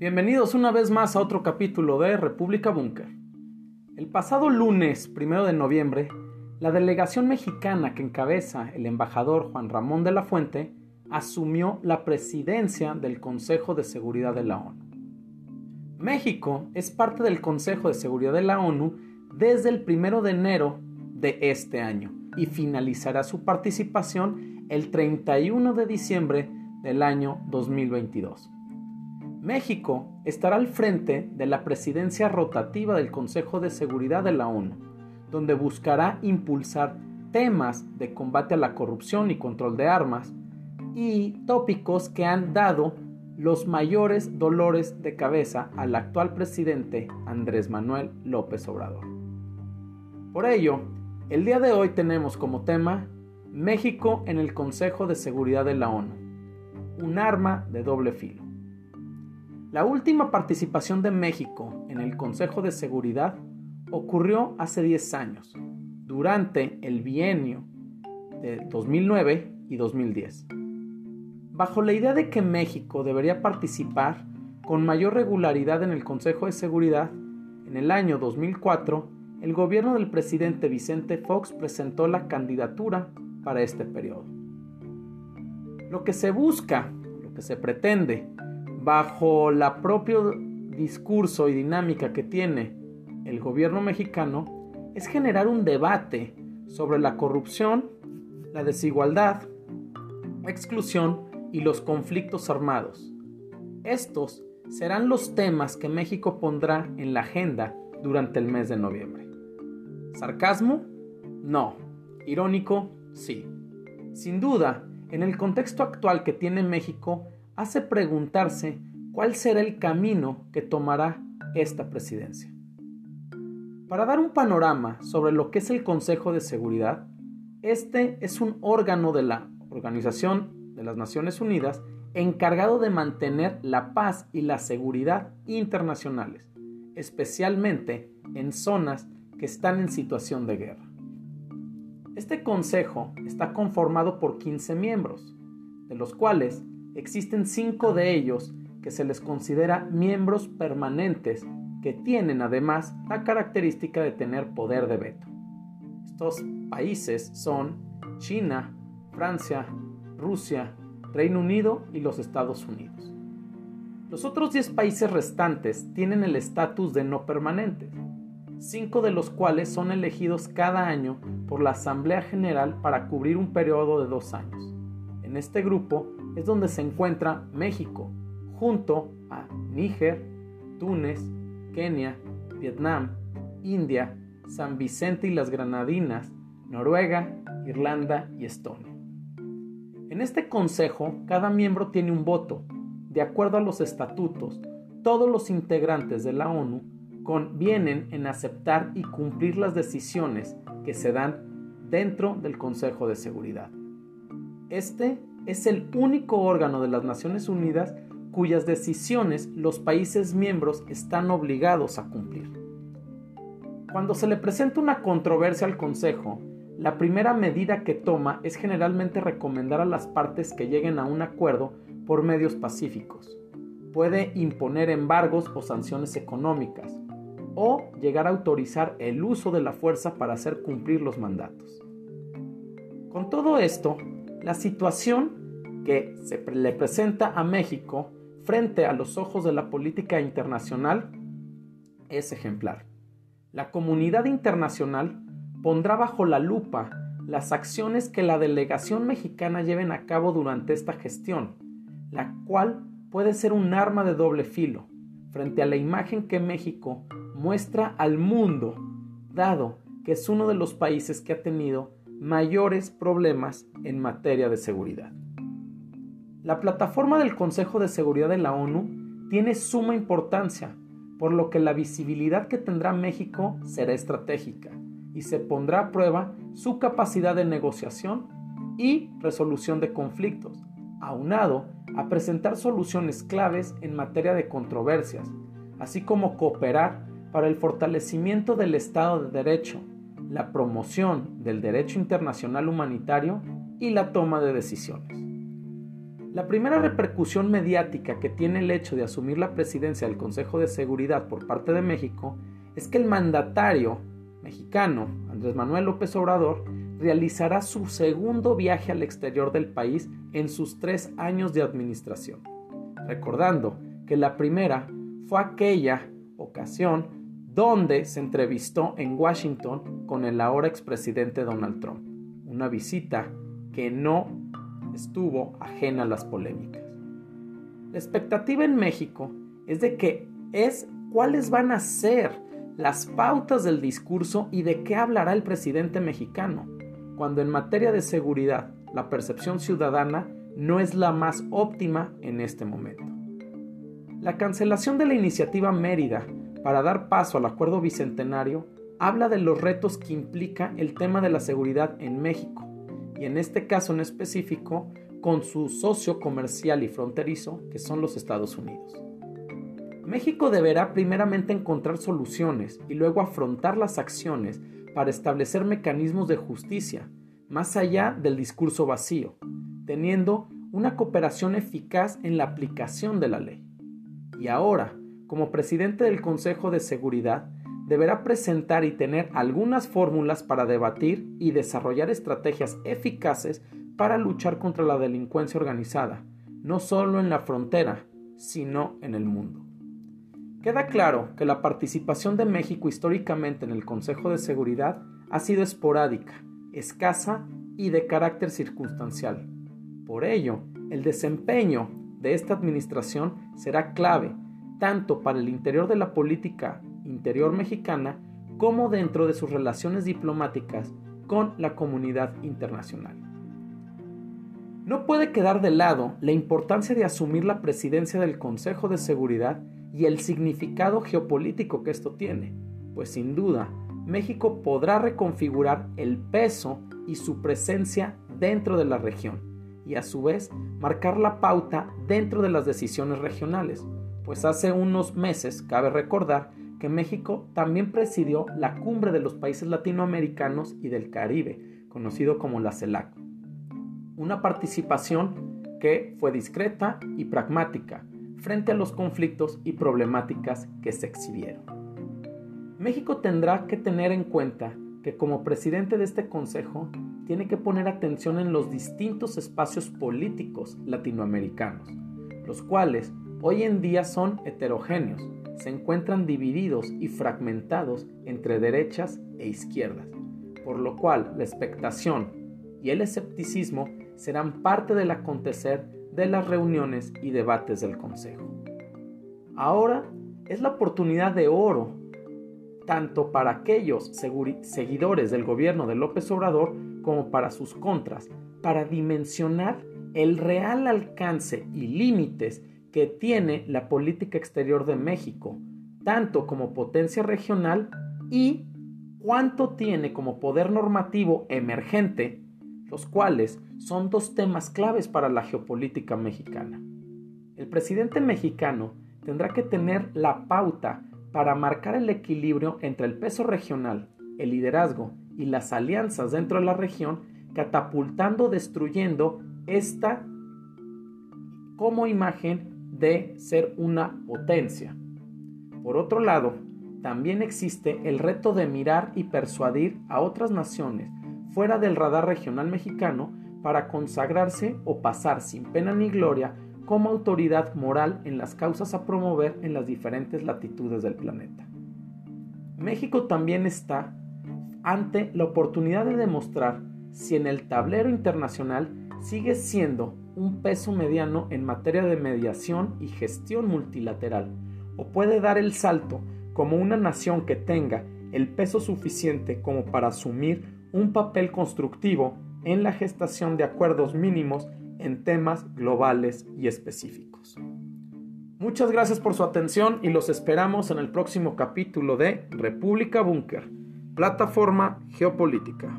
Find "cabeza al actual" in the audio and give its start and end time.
45.16-46.34